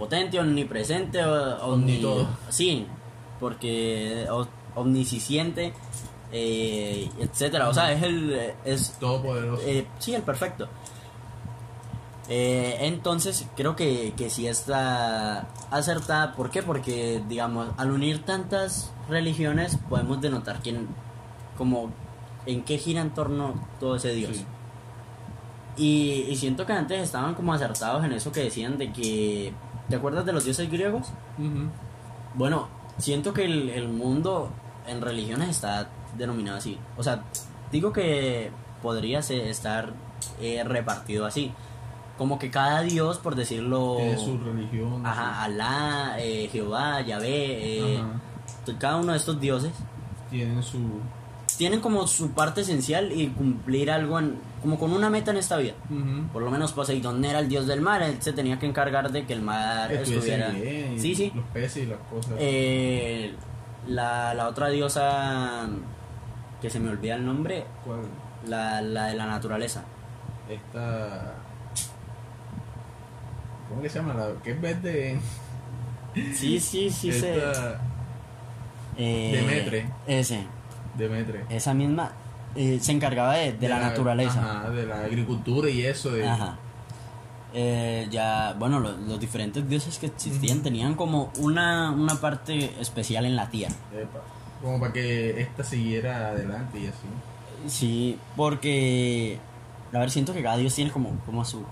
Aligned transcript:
potente, 0.00 0.40
omnipresente, 0.40 1.22
Omni 1.24 1.98
todo. 1.98 2.26
Sí, 2.48 2.86
porque 3.38 4.26
omnisciente, 4.74 5.72
eh, 6.32 7.08
etcétera. 7.20 7.68
O 7.68 7.74
sea, 7.74 7.92
es 7.92 8.02
el 8.02 8.54
es 8.64 8.96
Todopoderoso. 8.98 9.62
eh, 9.64 9.86
sí, 9.98 10.14
el 10.14 10.22
perfecto. 10.22 10.68
Eh, 12.28 12.78
entonces, 12.82 13.46
creo 13.56 13.74
que, 13.74 14.14
que 14.16 14.30
sí 14.30 14.46
está 14.46 15.48
acertada. 15.70 16.34
¿Por 16.36 16.50
qué? 16.50 16.62
Porque, 16.62 17.20
digamos, 17.28 17.68
al 17.76 17.90
unir 17.90 18.24
tantas 18.24 18.92
religiones, 19.08 19.76
podemos 19.88 20.20
denotar 20.20 20.60
quién, 20.62 20.86
como, 21.58 21.90
en 22.46 22.62
qué 22.62 22.78
gira 22.78 23.00
en 23.00 23.10
torno 23.10 23.54
todo 23.80 23.96
ese 23.96 24.12
Dios. 24.14 24.36
Sí. 24.36 24.46
Y, 25.76 26.26
y 26.30 26.36
siento 26.36 26.66
que 26.66 26.72
antes 26.72 27.02
estaban 27.02 27.34
como 27.34 27.52
acertados 27.52 28.04
en 28.04 28.12
eso 28.12 28.30
que 28.30 28.44
decían 28.44 28.78
de 28.78 28.92
que. 28.92 29.52
¿Te 29.90 29.96
acuerdas 29.96 30.24
de 30.24 30.32
los 30.32 30.44
dioses 30.44 30.70
griegos? 30.70 31.08
Bueno, 32.34 32.68
siento 32.98 33.32
que 33.34 33.44
el, 33.44 33.68
el 33.70 33.88
mundo 33.88 34.50
en 34.86 35.00
religiones 35.02 35.48
está 35.50 35.88
denominado 36.16 36.58
así. 36.58 36.78
O 36.96 37.02
sea, 37.02 37.24
digo 37.72 37.92
que 37.92 38.50
podría 38.82 39.20
ser- 39.22 39.46
estar 39.48 39.92
eh, 40.40 40.62
repartido 40.64 41.26
así. 41.26 41.52
Como 42.16 42.38
que 42.38 42.50
cada 42.50 42.82
dios, 42.82 43.18
por 43.18 43.34
decirlo. 43.34 43.94
Tiene 43.96 44.18
su 44.18 44.38
religión. 44.38 45.04
Ajá, 45.06 45.42
Alá, 45.42 46.16
eh, 46.18 46.48
Jehová, 46.52 47.00
Yahvé, 47.00 47.96
eh, 47.96 48.02
cada 48.78 48.96
uno 48.98 49.12
de 49.12 49.18
estos 49.18 49.40
dioses 49.40 49.72
Tienen 50.30 50.62
su. 50.62 50.78
Tienen 51.60 51.80
como 51.80 52.06
su 52.06 52.30
parte 52.30 52.62
esencial 52.62 53.12
y 53.12 53.28
cumplir 53.28 53.90
algo 53.90 54.18
en- 54.18 54.38
como 54.62 54.78
con 54.78 54.94
una 54.94 55.10
meta 55.10 55.30
en 55.30 55.36
esta 55.36 55.58
vida. 55.58 55.74
Por 56.32 56.40
lo 56.40 56.50
menos 56.50 56.72
Poseidón 56.72 57.22
era 57.22 57.38
el 57.40 57.50
dios 57.50 57.66
del 57.66 57.82
mar, 57.82 58.00
él 58.02 58.16
se 58.18 58.32
tenía 58.32 58.58
que 58.58 58.64
encargar 58.64 59.12
de 59.12 59.26
que 59.26 59.34
el 59.34 59.42
mar 59.42 59.92
estuviera. 59.92 60.48
bien, 60.48 60.98
Sí, 60.98 61.14
sí. 61.14 61.30
Los 61.34 61.44
peces 61.52 61.82
y 61.82 61.86
las 61.86 61.98
cosas. 62.10 62.32
Eh, 62.38 63.34
la, 63.88 64.32
la 64.32 64.48
otra 64.48 64.70
diosa 64.70 65.68
que 66.62 66.70
se 66.70 66.80
me 66.80 66.88
olvida 66.88 67.16
el 67.16 67.26
nombre, 67.26 67.64
¿Cuál? 67.84 68.00
la, 68.46 68.80
la 68.80 69.04
de 69.08 69.14
la 69.16 69.26
naturaleza. 69.26 69.82
Esta. 70.48 71.34
¿Cómo 73.68 73.82
que 73.82 73.88
se 73.90 73.98
llama? 73.98 74.14
La 74.14 74.32
que 74.42 74.52
es 74.52 74.60
verde. 74.62 75.20
Sí, 76.34 76.58
sí, 76.58 76.88
sí. 76.88 77.10
Esta. 77.10 77.80
Eh, 78.96 79.32
Demetre. 79.36 79.86
Ese, 80.06 80.46
Demetre. 80.96 81.44
esa 81.50 81.72
misma 81.74 82.12
eh, 82.56 82.78
se 82.80 82.92
encargaba 82.92 83.34
de, 83.34 83.52
de 83.52 83.68
la, 83.68 83.78
naturaleza. 83.80 84.40
Ajá, 84.60 84.70
de 84.70 84.86
la 84.86 85.00
agricultura 85.04 85.70
y 85.70 85.82
eso. 85.84 86.10
De, 86.10 86.26
Ajá. 86.28 86.56
Eh, 87.52 88.06
ya, 88.10 88.54
bueno, 88.58 88.78
los, 88.80 88.98
los 89.00 89.18
diferentes 89.18 89.68
dioses 89.68 89.98
que 89.98 90.06
existían 90.06 90.62
tenían 90.62 90.94
como 90.94 91.32
una, 91.38 91.90
una 91.90 92.14
parte 92.16 92.72
especial 92.80 93.24
en 93.24 93.34
la 93.36 93.48
tierra. 93.50 93.74
Epa. 93.92 94.20
Como 94.62 94.78
para 94.78 94.92
que 94.92 95.40
esta 95.40 95.64
siguiera 95.64 96.28
adelante 96.28 96.78
y 96.80 96.86
así. 96.86 97.06
Sí, 97.66 98.18
porque, 98.36 99.38
a 99.92 99.98
ver, 99.98 100.10
siento 100.10 100.32
que 100.32 100.42
cada 100.42 100.56
dios 100.58 100.74
tiene 100.74 100.90
como, 100.90 101.10
como 101.26 101.44
su... 101.44 101.64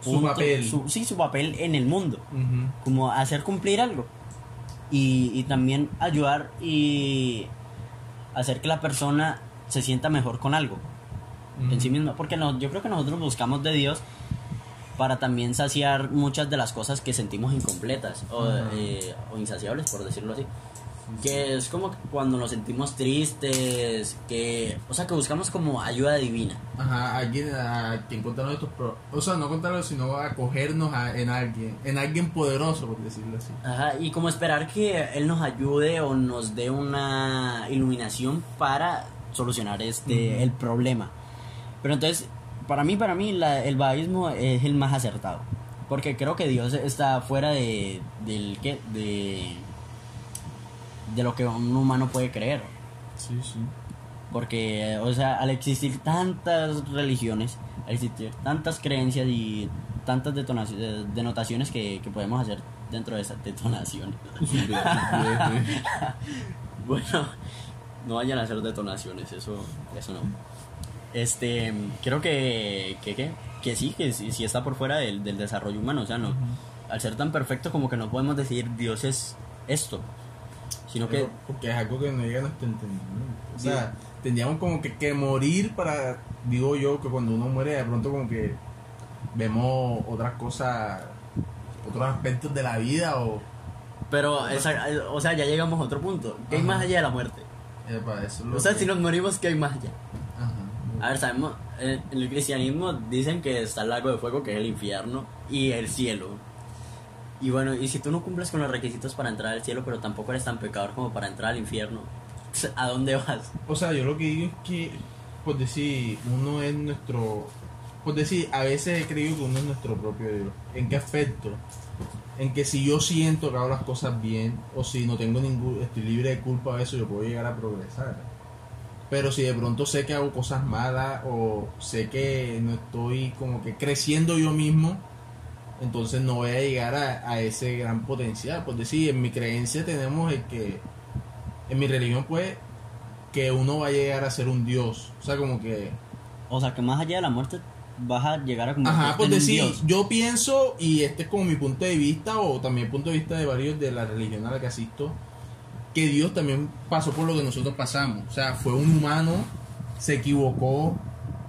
Su 0.00 0.22
papel. 0.22 0.66
su- 0.66 0.88
sí, 0.88 1.04
su 1.04 1.16
papel 1.16 1.54
en 1.58 1.74
el 1.74 1.84
mundo. 1.84 2.18
Como 2.84 3.12
hacer 3.12 3.42
cumplir 3.42 3.82
algo 3.82 4.06
y, 4.90 5.30
y 5.34 5.42
también 5.42 5.90
ayudar 5.98 6.50
y 6.62 7.46
hacer 8.34 8.60
que 8.60 8.68
la 8.68 8.80
persona 8.80 9.40
se 9.68 9.82
sienta 9.82 10.08
mejor 10.08 10.38
con 10.38 10.54
algo 10.54 10.78
en 11.70 11.78
sí 11.78 11.90
misma 11.90 12.14
porque 12.16 12.38
no, 12.38 12.58
yo 12.58 12.70
creo 12.70 12.80
que 12.80 12.88
nosotros 12.88 13.20
buscamos 13.20 13.62
de 13.62 13.72
Dios 13.72 14.00
para 14.96 15.18
también 15.18 15.54
saciar 15.54 16.10
muchas 16.10 16.48
de 16.48 16.56
las 16.56 16.72
cosas 16.72 17.02
que 17.02 17.12
sentimos 17.12 17.52
incompletas 17.52 18.24
o, 18.30 18.48
eh, 18.72 19.14
o 19.30 19.36
insaciables 19.36 19.90
por 19.90 20.02
decirlo 20.02 20.32
así 20.32 20.46
que 21.22 21.56
es 21.56 21.68
como 21.68 21.90
cuando 22.10 22.38
nos 22.38 22.50
sentimos 22.50 22.94
tristes 22.96 24.16
que 24.28 24.78
o 24.88 24.94
sea 24.94 25.06
que 25.06 25.14
buscamos 25.14 25.50
como 25.50 25.80
ayuda 25.82 26.14
divina 26.16 26.54
Ajá, 26.78 27.18
alguien 27.18 27.54
a 27.54 28.06
quien 28.08 28.22
contarnos 28.22 28.54
estos 28.54 28.68
pro 28.70 28.96
O 29.12 29.20
sea, 29.20 29.34
no 29.34 29.48
contarnos, 29.48 29.84
sino 29.86 30.14
acogernos 30.16 30.92
a, 30.94 31.14
en 31.18 31.28
alguien. 31.28 31.76
En 31.84 31.98
alguien 31.98 32.30
poderoso, 32.30 32.86
por 32.86 32.98
decirlo 33.00 33.36
así. 33.36 33.52
Ajá, 33.62 33.94
y 34.00 34.10
como 34.10 34.28
esperar 34.30 34.66
que 34.66 35.10
él 35.14 35.26
nos 35.26 35.42
ayude 35.42 36.00
o 36.00 36.14
nos 36.14 36.54
dé 36.54 36.70
una 36.70 37.66
iluminación 37.70 38.42
para 38.56 39.04
solucionar 39.32 39.82
este 39.82 40.42
el 40.42 40.52
problema. 40.52 41.10
Pero 41.82 41.94
entonces, 41.94 42.26
para 42.66 42.82
mí, 42.82 42.96
para 42.96 43.14
mí, 43.14 43.32
la- 43.32 43.62
el 43.64 43.76
baísmo 43.76 44.30
es 44.30 44.64
el 44.64 44.74
más 44.74 44.94
acertado. 44.94 45.40
Porque 45.88 46.16
creo 46.16 46.34
que 46.36 46.48
Dios 46.48 46.72
está 46.72 47.20
fuera 47.20 47.50
de, 47.50 48.00
del 48.24 48.58
¿qué? 48.62 48.78
de 48.94 49.54
de 51.14 51.22
lo 51.22 51.34
que 51.34 51.46
un 51.46 51.76
humano 51.76 52.08
puede 52.08 52.30
creer. 52.30 52.62
Sí, 53.16 53.38
sí. 53.42 53.58
Porque, 54.32 54.98
o 55.02 55.12
sea, 55.12 55.36
al 55.36 55.50
existir 55.50 55.98
tantas 55.98 56.88
religiones, 56.90 57.58
al 57.86 57.94
existir 57.94 58.30
tantas 58.44 58.78
creencias 58.78 59.26
y 59.26 59.68
tantas 60.04 60.34
eh, 60.36 61.04
denotaciones 61.14 61.70
que, 61.70 62.00
que 62.02 62.10
podemos 62.10 62.40
hacer 62.40 62.60
dentro 62.90 63.16
de 63.16 63.22
esas 63.22 63.42
detonaciones. 63.44 64.16
Bueno, 66.86 67.24
no 68.08 68.16
vayan 68.16 68.38
a 68.38 68.42
hacer 68.42 68.60
detonaciones, 68.62 69.30
eso, 69.32 69.64
eso 69.96 70.12
no. 70.12 70.20
Este, 71.12 71.72
creo 72.02 72.20
que, 72.20 72.96
que, 73.02 73.14
que, 73.14 73.30
que 73.62 73.76
sí, 73.76 73.94
que 73.96 74.12
sí, 74.12 74.32
sí 74.32 74.44
está 74.44 74.64
por 74.64 74.74
fuera 74.74 74.96
del, 74.96 75.22
del 75.22 75.38
desarrollo 75.38 75.78
humano, 75.78 76.02
o 76.02 76.06
sea, 76.06 76.18
no. 76.18 76.34
Al 76.88 77.00
ser 77.00 77.14
tan 77.14 77.30
perfecto 77.30 77.70
como 77.70 77.88
que 77.88 77.96
no 77.96 78.10
podemos 78.10 78.36
decir 78.36 78.74
Dios 78.76 79.04
es 79.04 79.36
esto, 79.68 80.00
sino 80.88 81.08
que... 81.08 81.28
Porque 81.46 81.70
es 81.70 81.76
algo 81.76 81.98
que 81.98 82.10
no 82.12 82.22
llega 82.22 82.38
a 82.38 82.42
nuestro 82.42 82.66
entendimiento. 82.68 83.34
O 83.56 83.58
sea, 83.58 83.92
tendríamos 84.22 84.58
como 84.58 84.80
que, 84.80 84.96
que 84.96 85.12
morir 85.14 85.74
para, 85.74 86.18
digo 86.46 86.76
yo, 86.76 87.00
que 87.00 87.08
cuando 87.08 87.32
uno 87.32 87.46
muere 87.48 87.72
de 87.76 87.84
pronto 87.84 88.10
como 88.10 88.28
que 88.28 88.54
vemos 89.34 90.02
otras 90.08 90.32
cosas, 90.34 91.02
otros 91.88 92.04
aspectos 92.08 92.52
de 92.54 92.62
la 92.62 92.78
vida 92.78 93.20
o... 93.20 93.40
Pero, 94.10 94.48
esa- 94.48 94.86
o 95.12 95.20
sea, 95.20 95.34
ya 95.34 95.44
llegamos 95.44 95.78
a 95.78 95.82
otro 95.84 96.00
punto. 96.00 96.36
¿Qué 96.48 96.56
hay 96.56 96.62
más 96.62 96.80
allá 96.82 96.96
de 96.96 97.02
la 97.02 97.10
muerte? 97.10 97.42
Epa, 97.88 98.22
eso 98.24 98.44
O 98.54 98.58
sea, 98.58 98.72
que- 98.72 98.80
si 98.80 98.86
nos 98.86 98.98
morimos, 98.98 99.38
¿qué 99.38 99.48
hay 99.48 99.54
más 99.54 99.72
allá? 99.72 99.90
Ajá. 100.36 101.06
A 101.06 101.08
ver, 101.10 101.18
sabemos, 101.18 101.52
en 101.78 102.02
el 102.10 102.28
cristianismo 102.28 102.92
dicen 102.92 103.40
que 103.40 103.62
está 103.62 103.82
el 103.82 103.88
lago 103.90 104.10
de 104.10 104.18
fuego, 104.18 104.42
que 104.42 104.52
es 104.52 104.58
el 104.58 104.66
infierno, 104.66 105.24
y 105.48 105.72
el 105.72 105.88
cielo. 105.88 106.28
Y 107.40 107.50
bueno, 107.50 107.74
y 107.74 107.88
si 107.88 108.00
tú 108.00 108.10
no 108.10 108.22
cumples 108.22 108.50
con 108.50 108.60
los 108.60 108.70
requisitos 108.70 109.14
para 109.14 109.30
entrar 109.30 109.54
al 109.54 109.62
cielo, 109.62 109.82
pero 109.84 109.98
tampoco 109.98 110.32
eres 110.32 110.44
tan 110.44 110.58
pecador 110.58 110.92
como 110.92 111.12
para 111.12 111.26
entrar 111.26 111.52
al 111.52 111.58
infierno, 111.58 112.02
¿a 112.76 112.88
dónde 112.88 113.16
vas? 113.16 113.50
O 113.66 113.74
sea, 113.74 113.92
yo 113.92 114.04
lo 114.04 114.16
que 114.16 114.24
digo 114.24 114.46
es 114.46 114.68
que, 114.68 114.90
por 115.44 115.56
decir, 115.56 116.18
uno 116.32 116.62
es 116.62 116.74
nuestro. 116.74 117.48
Por 118.04 118.14
decir, 118.14 118.48
a 118.52 118.60
veces 118.60 119.02
he 119.02 119.06
creído 119.06 119.36
que 119.36 119.42
uno 119.42 119.58
es 119.58 119.64
nuestro 119.64 119.94
propio 119.96 120.28
Dios. 120.28 120.48
¿En 120.74 120.88
qué 120.88 120.96
aspecto? 120.96 121.50
En 122.38 122.54
que 122.54 122.64
si 122.64 122.84
yo 122.84 122.98
siento 122.98 123.50
que 123.50 123.58
hago 123.58 123.68
las 123.68 123.82
cosas 123.82 124.20
bien, 124.20 124.58
o 124.74 124.84
si 124.84 125.06
no 125.06 125.16
tengo 125.16 125.40
ningún. 125.40 125.80
estoy 125.82 126.02
libre 126.02 126.30
de 126.30 126.40
culpa 126.40 126.76
de 126.76 126.82
eso, 126.82 126.96
yo 126.96 127.06
puedo 127.06 127.22
llegar 127.22 127.46
a 127.46 127.56
progresar. 127.56 128.16
Pero 129.10 129.32
si 129.32 129.42
de 129.42 129.52
pronto 129.52 129.86
sé 129.86 130.06
que 130.06 130.14
hago 130.14 130.30
cosas 130.30 130.64
malas, 130.64 131.22
o 131.26 131.68
sé 131.78 132.08
que 132.08 132.60
no 132.62 132.74
estoy 132.74 133.30
como 133.38 133.62
que 133.62 133.76
creciendo 133.76 134.38
yo 134.38 134.52
mismo, 134.52 134.98
entonces 135.80 136.20
no 136.20 136.34
voy 136.34 136.50
a 136.50 136.60
llegar 136.60 136.94
a, 136.94 137.28
a 137.28 137.40
ese 137.40 137.76
gran 137.78 138.06
potencial. 138.06 138.64
Por 138.64 138.76
decir, 138.76 139.10
en 139.10 139.20
mi 139.20 139.30
creencia 139.30 139.84
tenemos 139.84 140.32
el 140.32 140.42
que. 140.44 140.80
En 141.68 141.78
mi 141.78 141.86
religión, 141.86 142.24
pues, 142.28 142.56
que 143.32 143.52
uno 143.52 143.78
va 143.78 143.88
a 143.88 143.90
llegar 143.90 144.24
a 144.24 144.30
ser 144.30 144.48
un 144.48 144.64
dios. 144.64 145.12
O 145.20 145.22
sea, 145.22 145.36
como 145.36 145.60
que. 145.60 145.90
O 146.48 146.60
sea, 146.60 146.74
que 146.74 146.82
más 146.82 147.00
allá 147.00 147.16
de 147.16 147.22
la 147.22 147.30
muerte 147.30 147.60
vas 147.98 148.24
a 148.24 148.36
llegar 148.38 148.68
a 148.70 148.74
convertirte 148.74 149.06
Ajá, 149.08 149.22
un 149.22 149.30
decir, 149.30 149.62
dios. 149.62 149.82
yo 149.86 150.08
pienso, 150.08 150.74
y 150.78 151.02
este 151.02 151.24
es 151.24 151.28
como 151.28 151.44
mi 151.44 151.56
punto 151.56 151.84
de 151.84 151.96
vista, 151.96 152.38
o 152.40 152.60
también 152.60 152.86
el 152.86 152.90
punto 152.90 153.10
de 153.10 153.18
vista 153.18 153.36
de 153.36 153.46
varios 153.46 153.78
de 153.78 153.92
la 153.92 154.04
religión 154.04 154.46
a 154.46 154.50
la 154.50 154.60
que 154.60 154.66
asisto, 154.66 155.12
que 155.94 156.06
Dios 156.06 156.32
también 156.34 156.68
pasó 156.88 157.12
por 157.12 157.26
lo 157.26 157.34
que 157.36 157.42
nosotros 157.42 157.74
pasamos. 157.74 158.24
O 158.28 158.32
sea, 158.32 158.54
fue 158.54 158.72
un 158.72 158.98
humano, 158.98 159.32
se 159.98 160.14
equivocó, 160.14 160.96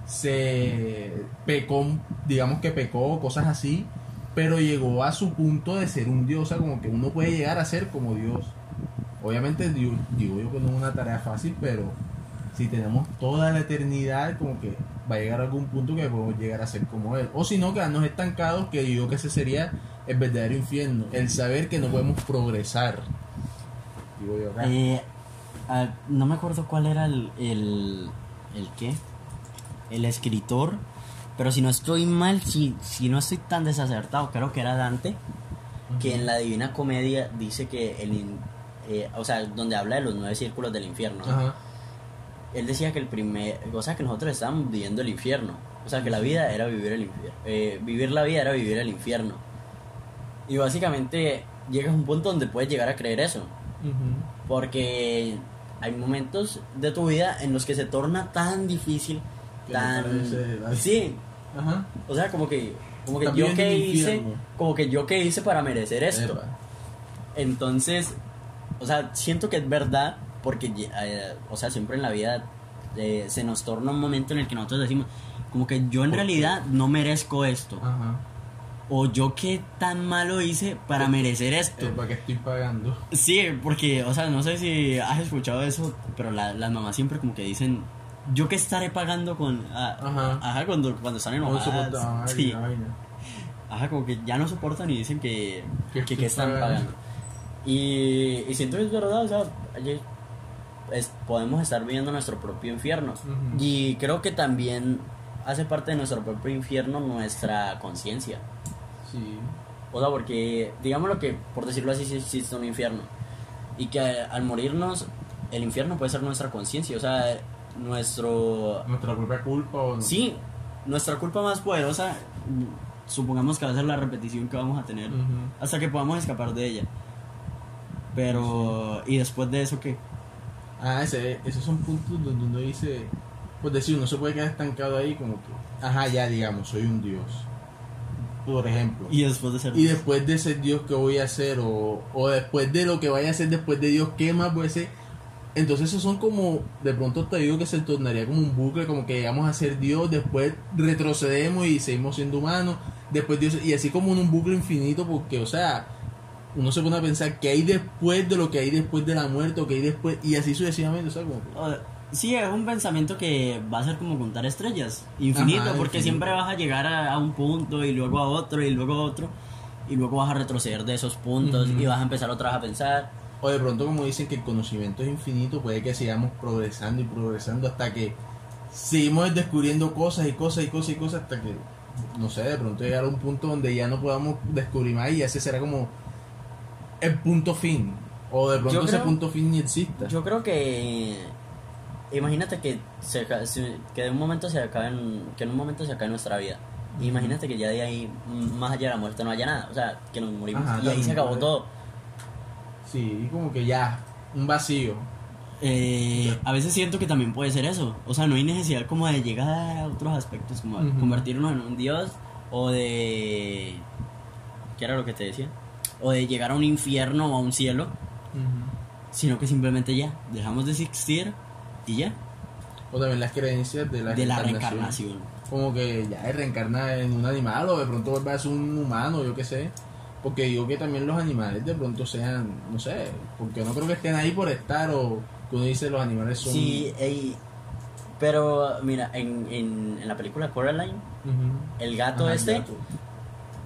se 0.06 1.24
pecó, 1.46 1.86
digamos 2.26 2.60
que 2.60 2.70
pecó, 2.70 3.18
cosas 3.20 3.46
así, 3.46 3.86
pero 4.34 4.58
llegó 4.58 5.04
a 5.04 5.12
su 5.12 5.32
punto 5.34 5.76
de 5.76 5.86
ser 5.86 6.08
un 6.08 6.26
dios. 6.26 6.42
O 6.42 6.46
sea, 6.46 6.58
como 6.58 6.80
que 6.80 6.88
uno 6.88 7.10
puede 7.10 7.32
llegar 7.32 7.58
a 7.58 7.64
ser 7.64 7.88
como 7.88 8.14
Dios. 8.14 8.46
Obviamente, 9.22 9.72
digo, 9.72 9.94
digo 10.16 10.40
yo 10.40 10.50
que 10.50 10.60
no 10.60 10.68
es 10.68 10.74
una 10.74 10.92
tarea 10.92 11.18
fácil, 11.18 11.54
pero 11.60 11.84
si 12.56 12.66
tenemos 12.66 13.08
toda 13.20 13.50
la 13.52 13.60
eternidad, 13.60 14.36
como 14.38 14.60
que 14.60 14.76
va 15.10 15.16
a 15.16 15.18
llegar 15.18 15.40
a 15.40 15.44
algún 15.44 15.66
punto 15.66 15.94
que 15.94 16.08
podemos 16.08 16.38
llegar 16.38 16.60
a 16.62 16.66
ser 16.66 16.86
como 16.86 17.16
Él. 17.16 17.28
O 17.34 17.44
si 17.44 17.58
no, 17.58 17.72
quedarnos 17.72 18.04
estancados, 18.04 18.68
que 18.68 18.94
yo 18.94 19.08
que 19.08 19.16
ese 19.16 19.30
sería 19.30 19.72
el 20.06 20.16
verdadero 20.16 20.56
infierno. 20.56 21.04
El 21.12 21.28
saber 21.28 21.68
que 21.68 21.78
no 21.78 21.88
podemos 21.88 22.20
progresar. 22.22 23.00
Digo 24.20 24.38
yo 24.38 24.50
acá. 24.50 24.64
Eh, 24.66 25.02
ah, 25.68 25.88
no 26.08 26.26
me 26.26 26.34
acuerdo 26.34 26.66
cuál 26.66 26.86
era 26.86 27.06
el, 27.06 27.30
el 27.38 28.68
qué, 28.76 28.94
el 29.90 30.04
escritor, 30.04 30.74
pero 31.36 31.50
si 31.50 31.62
no 31.62 31.68
estoy 31.68 32.06
mal, 32.06 32.42
si, 32.42 32.74
si 32.80 33.08
no 33.08 33.18
estoy 33.18 33.38
tan 33.38 33.64
desacertado, 33.64 34.30
creo 34.30 34.52
que 34.52 34.60
era 34.60 34.76
Dante, 34.76 35.14
que 36.00 36.14
en 36.14 36.26
la 36.26 36.38
Divina 36.38 36.72
Comedia 36.72 37.30
dice 37.38 37.66
que 37.66 38.02
el... 38.02 38.26
eh, 38.88 39.10
o 39.16 39.24
sea, 39.24 39.44
donde 39.44 39.76
habla 39.76 39.96
de 39.96 40.02
los 40.02 40.14
nueve 40.14 40.34
círculos 40.34 40.72
del 40.72 40.84
infierno. 40.84 41.24
Él 42.54 42.66
decía 42.66 42.92
que 42.92 42.98
el 42.98 43.06
primer... 43.06 43.60
O 43.72 43.82
sea, 43.82 43.96
que 43.96 44.02
nosotros 44.02 44.32
estábamos 44.32 44.70
viviendo 44.70 45.00
el 45.00 45.08
infierno. 45.08 45.54
O 45.86 45.88
sea, 45.88 46.02
que 46.02 46.10
la 46.10 46.20
vida 46.20 46.52
era 46.52 46.66
vivir 46.66 46.92
el 46.92 47.02
infierno. 47.02 47.84
vivir 47.84 48.10
la 48.10 48.22
vida 48.22 48.42
era 48.42 48.52
vivir 48.52 48.78
el 48.78 48.88
infierno. 48.88 49.34
Y 50.48 50.56
básicamente 50.58 51.44
llegas 51.70 51.92
a 51.92 51.96
un 51.96 52.04
punto 52.04 52.30
donde 52.30 52.46
puedes 52.46 52.68
llegar 52.68 52.88
a 52.88 52.96
creer 52.96 53.20
eso. 53.20 53.40
Ujú. 53.82 54.48
Porque 54.48 55.36
hay 55.80 55.92
momentos 55.92 56.60
de 56.76 56.92
tu 56.92 57.06
vida 57.06 57.36
en 57.40 57.52
los 57.52 57.64
que 57.64 57.74
se 57.74 57.84
torna 57.84 58.32
tan 58.32 58.66
difícil, 58.66 59.20
tan... 59.72 60.76
Sí, 60.76 61.14
Ajá. 61.58 61.84
o 62.08 62.14
sea, 62.14 62.30
como 62.30 62.48
que, 62.48 62.72
como 63.06 63.18
que 63.20 63.26
yo 63.34 63.52
que 63.54 63.76
hice, 63.76 64.16
infierno. 64.16 64.34
como 64.56 64.74
que 64.74 64.88
yo 64.88 65.06
que 65.06 65.18
hice 65.24 65.42
para 65.42 65.62
merecer 65.62 66.02
esto. 66.04 66.32
Epa. 66.34 66.44
Entonces, 67.36 68.14
o 68.80 68.86
sea, 68.86 69.14
siento 69.14 69.48
que 69.48 69.56
es 69.58 69.68
verdad 69.68 70.16
porque, 70.42 70.72
eh, 70.76 71.34
o 71.50 71.56
sea, 71.56 71.70
siempre 71.70 71.96
en 71.96 72.02
la 72.02 72.10
vida 72.10 72.44
eh, 72.96 73.24
se 73.28 73.44
nos 73.44 73.64
torna 73.64 73.90
un 73.92 74.00
momento 74.00 74.34
en 74.34 74.40
el 74.40 74.46
que 74.48 74.54
nosotros 74.54 74.80
decimos, 74.80 75.06
como 75.50 75.66
que 75.66 75.88
yo 75.88 76.04
en 76.04 76.10
¿Por 76.10 76.18
qué? 76.18 76.24
realidad 76.24 76.62
no 76.66 76.88
merezco 76.88 77.44
esto. 77.44 77.78
Ajá. 77.82 78.18
O 78.90 79.06
yo 79.10 79.34
qué 79.34 79.62
tan 79.78 80.04
malo 80.06 80.42
hice 80.42 80.76
para 80.86 81.08
merecer 81.08 81.54
esto. 81.54 81.88
¿Para 81.94 82.08
qué 82.08 82.14
estoy 82.14 82.34
pagando? 82.34 82.98
Sí, 83.12 83.42
porque, 83.62 84.04
o 84.04 84.12
sea, 84.12 84.28
no 84.28 84.42
sé 84.42 84.58
si 84.58 84.98
has 84.98 85.20
escuchado 85.20 85.62
eso, 85.62 85.94
pero 86.16 86.30
la- 86.30 86.52
las 86.52 86.70
mamás 86.70 86.94
siempre 86.96 87.18
como 87.18 87.34
que 87.34 87.42
dicen, 87.42 87.82
yo 88.34 88.48
que 88.48 88.56
estaré 88.56 88.90
pagando 88.90 89.36
con... 89.36 89.64
ah, 89.72 89.96
Ajá. 90.00 90.38
Ajá, 90.42 90.66
cuando, 90.66 90.94
cuando 90.96 91.18
están 91.18 91.36
No 91.38 91.48
enojadas. 91.48 91.64
soportaba, 91.64 92.24
ay, 92.24 92.34
sí. 92.34 92.54
Ajá, 93.70 93.88
como 93.88 94.04
que 94.06 94.18
ya 94.26 94.36
no 94.38 94.46
soportan 94.46 94.90
y 94.90 94.98
dicen 94.98 95.18
que, 95.18 95.64
Que 95.92 95.92
que, 95.92 95.98
estoy 96.00 96.16
que 96.18 96.26
están 96.26 96.50
pagando. 96.52 96.68
pagando. 96.74 96.92
Y, 97.64 98.44
y 98.48 98.54
siento 98.54 98.76
que 98.76 98.84
es 98.84 98.92
verdad, 98.92 99.24
o 99.24 99.28
sea, 99.28 99.44
es- 100.92 101.10
podemos 101.26 101.62
estar 101.62 101.80
viviendo 101.84 102.12
nuestro 102.12 102.38
propio 102.38 102.72
infierno. 102.72 103.14
Y 103.58 103.96
creo 103.96 104.20
que 104.20 104.30
también 104.30 105.00
hace 105.46 105.64
parte 105.64 105.92
de 105.92 105.96
nuestro 105.96 106.20
propio 106.22 106.54
infierno 106.54 107.00
nuestra 107.00 107.78
conciencia. 107.78 108.38
Sí. 109.10 109.38
O 109.92 110.00
sea, 110.00 110.08
porque, 110.10 110.72
digámoslo 110.82 111.18
que, 111.18 111.36
por 111.54 111.64
decirlo 111.66 111.92
así, 111.92 112.04
sí 112.04 112.16
existe 112.16 112.54
un 112.56 112.64
infierno. 112.64 113.00
Y 113.78 113.86
que 113.86 114.00
al 114.00 114.42
morirnos, 114.44 115.06
el 115.50 115.62
infierno 115.62 115.96
puede 115.96 116.10
ser 116.10 116.22
nuestra 116.22 116.50
conciencia. 116.50 116.96
O 116.96 117.00
sea, 117.00 117.38
nuestro... 117.78 118.84
Nuestra 118.86 119.16
propia 119.16 119.42
culpa 119.42 119.78
o 119.78 119.96
no. 119.96 120.02
Sí, 120.02 120.34
nuestra 120.86 121.16
culpa 121.16 121.42
más 121.42 121.60
poderosa, 121.60 122.16
supongamos 123.06 123.58
que 123.58 123.66
va 123.66 123.72
a 123.72 123.74
ser 123.74 123.84
la 123.84 123.96
repetición 123.96 124.48
que 124.48 124.56
vamos 124.56 124.78
a 124.78 124.84
tener 124.84 125.10
hasta 125.60 125.78
que 125.78 125.88
podamos 125.88 126.18
escapar 126.18 126.54
de 126.54 126.66
ella. 126.66 126.84
Pero, 128.14 129.02
¿y 129.06 129.18
después 129.18 129.50
de 129.50 129.62
eso 129.62 129.80
qué? 129.80 129.96
Ah, 130.80 131.02
ese, 131.02 131.40
esos 131.44 131.64
son 131.64 131.78
puntos 131.78 132.22
donde 132.22 132.44
uno 132.44 132.58
dice, 132.58 133.06
pues 133.62 133.72
decir, 133.72 133.96
uno 133.96 134.06
se 134.06 134.16
puede 134.16 134.34
quedar 134.34 134.48
estancado 134.48 134.98
ahí 134.98 135.14
como 135.14 135.34
que, 135.34 135.86
ajá, 135.86 136.08
ya 136.08 136.26
digamos, 136.26 136.68
soy 136.68 136.82
un 136.82 137.00
dios. 137.00 137.24
Por 138.44 138.66
ejemplo. 138.66 139.06
Y 139.10 139.22
después 139.22 139.52
de 139.52 139.60
ser... 139.60 139.76
Y 139.76 139.84
después 139.84 140.26
de 140.26 140.36
ser 140.36 140.60
Dios, 140.60 140.82
¿qué 140.88 140.94
voy 140.94 141.18
a 141.18 141.24
hacer? 141.24 141.60
O, 141.60 142.02
o 142.12 142.28
después 142.28 142.72
de 142.72 142.84
lo 142.84 142.98
que 142.98 143.08
vaya 143.08 143.28
a 143.28 143.30
hacer 143.30 143.48
después 143.48 143.80
de 143.80 143.86
Dios, 143.88 144.10
¿qué 144.18 144.32
más 144.32 144.52
voy 144.52 144.64
a 144.64 144.66
hacer? 144.66 144.88
Entonces 145.54 145.88
esos 145.90 146.02
son 146.02 146.16
como, 146.16 146.60
de 146.82 146.94
pronto 146.94 147.26
te 147.26 147.36
digo 147.36 147.58
que 147.58 147.66
se 147.66 147.78
tornaría 147.80 148.24
como 148.26 148.38
un 148.38 148.56
bucle, 148.56 148.86
como 148.86 149.04
que 149.04 149.16
llegamos 149.16 149.46
a 149.48 149.52
ser 149.52 149.78
Dios, 149.78 150.10
después 150.10 150.54
retrocedemos 150.76 151.66
y 151.66 151.78
seguimos 151.78 152.16
siendo 152.16 152.38
humanos, 152.38 152.76
después 153.10 153.38
Dios, 153.38 153.58
y 153.62 153.74
así 153.74 153.90
como 153.90 154.12
en 154.12 154.18
un 154.18 154.30
bucle 154.30 154.54
infinito, 154.54 155.06
porque, 155.06 155.38
o 155.40 155.46
sea, 155.46 155.86
uno 156.56 156.72
se 156.72 156.80
pone 156.82 156.96
a 156.96 157.02
pensar 157.02 157.38
qué 157.38 157.50
hay 157.50 157.62
después 157.62 158.26
de 158.28 158.36
lo 158.36 158.50
que 158.50 158.60
hay 158.60 158.70
después 158.70 159.04
de 159.04 159.14
la 159.14 159.28
muerte, 159.28 159.60
o 159.60 159.66
qué 159.66 159.74
hay 159.74 159.80
después, 159.82 160.18
y 160.22 160.36
así 160.36 160.54
sucesivamente, 160.54 161.08
o 161.08 161.12
sea, 161.12 161.22
como 161.22 161.40
que- 161.40 161.78
Sí, 162.12 162.34
es 162.34 162.46
un 162.46 162.66
pensamiento 162.66 163.16
que 163.16 163.58
va 163.72 163.78
a 163.78 163.84
ser 163.84 163.96
como 163.96 164.18
contar 164.18 164.44
estrellas, 164.44 165.06
infinito, 165.18 165.62
Ajá, 165.62 165.72
porque 165.78 165.96
infinito. 165.98 166.02
siempre 166.02 166.30
vas 166.30 166.48
a 166.50 166.54
llegar 166.56 166.86
a, 166.86 167.12
a 167.12 167.18
un 167.18 167.32
punto 167.32 167.82
y 167.84 167.92
luego 167.92 168.18
a 168.18 168.28
otro 168.28 168.62
y 168.62 168.70
luego 168.70 168.92
a 168.94 169.02
otro, 169.02 169.28
y 169.88 169.96
luego 169.96 170.18
vas 170.18 170.30
a 170.30 170.34
retroceder 170.34 170.84
de 170.84 170.92
esos 170.94 171.14
puntos 171.16 171.68
y 171.70 171.86
vas 171.86 171.98
a 171.98 172.02
empezar 172.02 172.28
otra 172.30 172.48
vez 172.50 172.58
a 172.58 172.60
pensar. 172.60 173.21
O 173.42 173.50
de 173.50 173.58
pronto, 173.58 173.84
como 173.86 174.04
dicen 174.04 174.26
que 174.28 174.36
el 174.36 174.42
conocimiento 174.44 175.02
es 175.02 175.08
infinito, 175.08 175.60
puede 175.60 175.82
que 175.82 175.92
sigamos 175.94 176.30
progresando 176.40 177.02
y 177.02 177.04
progresando 177.04 177.66
hasta 177.68 177.92
que 177.92 178.14
seguimos 178.72 179.34
descubriendo 179.34 179.92
cosas 179.92 180.26
y 180.28 180.32
cosas 180.32 180.64
y 180.64 180.68
cosas 180.68 180.90
y 180.90 180.94
cosas 180.94 181.22
hasta 181.22 181.40
que, 181.42 181.54
no 182.18 182.30
sé, 182.30 182.42
de 182.44 182.56
pronto 182.56 182.84
llegar 182.84 183.04
a 183.04 183.08
un 183.08 183.16
punto 183.18 183.48
donde 183.48 183.74
ya 183.74 183.88
no 183.88 184.00
podamos 184.00 184.36
descubrir 184.54 184.94
más 184.94 185.10
y 185.10 185.22
ese 185.22 185.40
será 185.40 185.58
como 185.58 185.88
el 187.00 187.18
punto 187.18 187.54
fin. 187.54 187.92
O 188.30 188.50
de 188.50 188.58
pronto 188.60 188.74
Yo 188.74 188.84
ese 188.84 188.92
creo- 188.92 189.04
punto 189.04 189.28
fin 189.28 189.50
ni 189.50 189.58
exista. 189.58 190.06
Yo 190.08 190.22
creo 190.22 190.42
que 190.42 191.18
imagínate 192.12 192.60
que 192.60 192.78
se 193.00 193.26
que 193.94 194.02
de 194.02 194.10
un 194.10 194.18
momento 194.18 194.48
se 194.48 194.60
acabe 194.60 194.86
en, 194.88 195.24
que 195.36 195.44
en 195.44 195.50
un 195.50 195.56
momento 195.56 195.84
se 195.84 195.92
acabe 195.92 196.08
nuestra 196.10 196.36
vida. 196.38 196.58
Imagínate 197.00 197.48
que 197.48 197.58
ya 197.58 197.68
de 197.70 197.82
ahí 197.82 198.10
más 198.58 198.70
allá 198.72 198.88
de 198.88 198.94
la 198.94 198.96
muerte 198.98 199.24
no 199.24 199.30
haya 199.30 199.46
nada, 199.46 199.68
o 199.70 199.74
sea, 199.74 199.98
que 200.12 200.20
nos 200.20 200.30
morimos 200.32 200.62
Ajá, 200.66 200.80
y 200.82 200.88
ahí 200.88 201.02
se 201.02 201.12
acabó 201.12 201.36
todo. 201.38 201.64
Sí, 202.92 203.28
como 203.32 203.50
que 203.52 203.64
ya, 203.64 203.98
un 204.34 204.46
vacío. 204.46 204.94
Eh, 205.62 206.36
a 206.44 206.52
veces 206.52 206.72
siento 206.74 206.98
que 206.98 207.06
también 207.06 207.32
puede 207.32 207.50
ser 207.50 207.64
eso. 207.64 207.96
O 208.06 208.12
sea, 208.14 208.26
no 208.26 208.34
hay 208.34 208.44
necesidad 208.44 208.86
como 208.86 209.06
de 209.06 209.22
llegar 209.22 209.48
a 209.78 209.86
otros 209.86 210.12
aspectos, 210.16 210.60
como 210.60 210.80
de 210.82 210.90
Ujú. 210.90 211.00
convertirnos 211.00 211.52
en 211.52 211.60
un 211.60 211.76
dios 211.76 212.10
o 212.50 212.70
de... 212.70 213.74
¿Qué 214.78 214.84
era 214.84 214.96
lo 214.96 215.04
que 215.04 215.12
te 215.14 215.24
decía? 215.24 215.48
O 216.00 216.10
de 216.10 216.26
llegar 216.26 216.50
a 216.50 216.54
un 216.54 216.64
infierno 216.64 217.26
o 217.32 217.36
a 217.36 217.38
un 217.38 217.52
cielo, 217.52 217.86
sino 219.12 219.38
que 219.38 219.46
simplemente 219.46 219.94
ya, 219.96 220.12
dejamos 220.32 220.64
de 220.66 220.72
existir 220.72 221.32
y 221.86 221.98
ya, 221.98 222.12
O 222.92 222.98
también 222.98 223.20
las 223.20 223.32
creencias 223.32 223.90
de 223.90 224.02
la, 224.02 224.14
de 224.14 224.26
la 224.26 224.40
reencarnación. 224.40 225.18
como 225.48 225.72
que 225.72 226.06
ya 226.10 226.28
es 226.28 226.34
reencarna 226.34 226.94
en 226.96 227.12
un 227.12 227.24
animal 227.24 227.68
o 227.68 227.78
de 227.78 227.86
pronto 227.86 228.10
vuelve 228.12 228.32
a 228.32 228.38
ser 228.38 228.50
un 228.50 228.76
humano, 228.78 229.22
yo 229.22 229.34
qué 229.34 229.44
sé. 229.44 229.70
Porque 230.22 230.44
digo 230.44 230.66
que 230.66 230.76
también 230.76 231.06
los 231.06 231.20
animales 231.20 231.64
de 231.64 231.74
pronto 231.74 232.06
sean, 232.06 232.48
no 232.70 232.78
sé, 232.78 233.08
porque 233.38 233.64
no 233.64 233.74
creo 233.74 233.86
que 233.88 233.94
estén 233.94 234.14
ahí 234.14 234.30
por 234.30 234.48
estar 234.48 234.90
o 234.90 235.18
que 235.50 235.56
uno 235.56 235.64
dice 235.64 235.90
los 235.90 236.00
animales 236.00 236.38
son... 236.38 236.52
Sí, 236.52 236.92
ey, 236.98 237.34
pero 238.20 238.78
mira, 238.82 239.10
en, 239.12 239.48
en, 239.50 239.98
en 240.00 240.06
la 240.08 240.16
película 240.16 240.50
Coraline, 240.50 240.94
el 241.80 241.96
gato 241.96 242.24
Ajá, 242.24 242.32
el 242.34 242.38
este... 242.38 242.52
gato. 242.52 242.72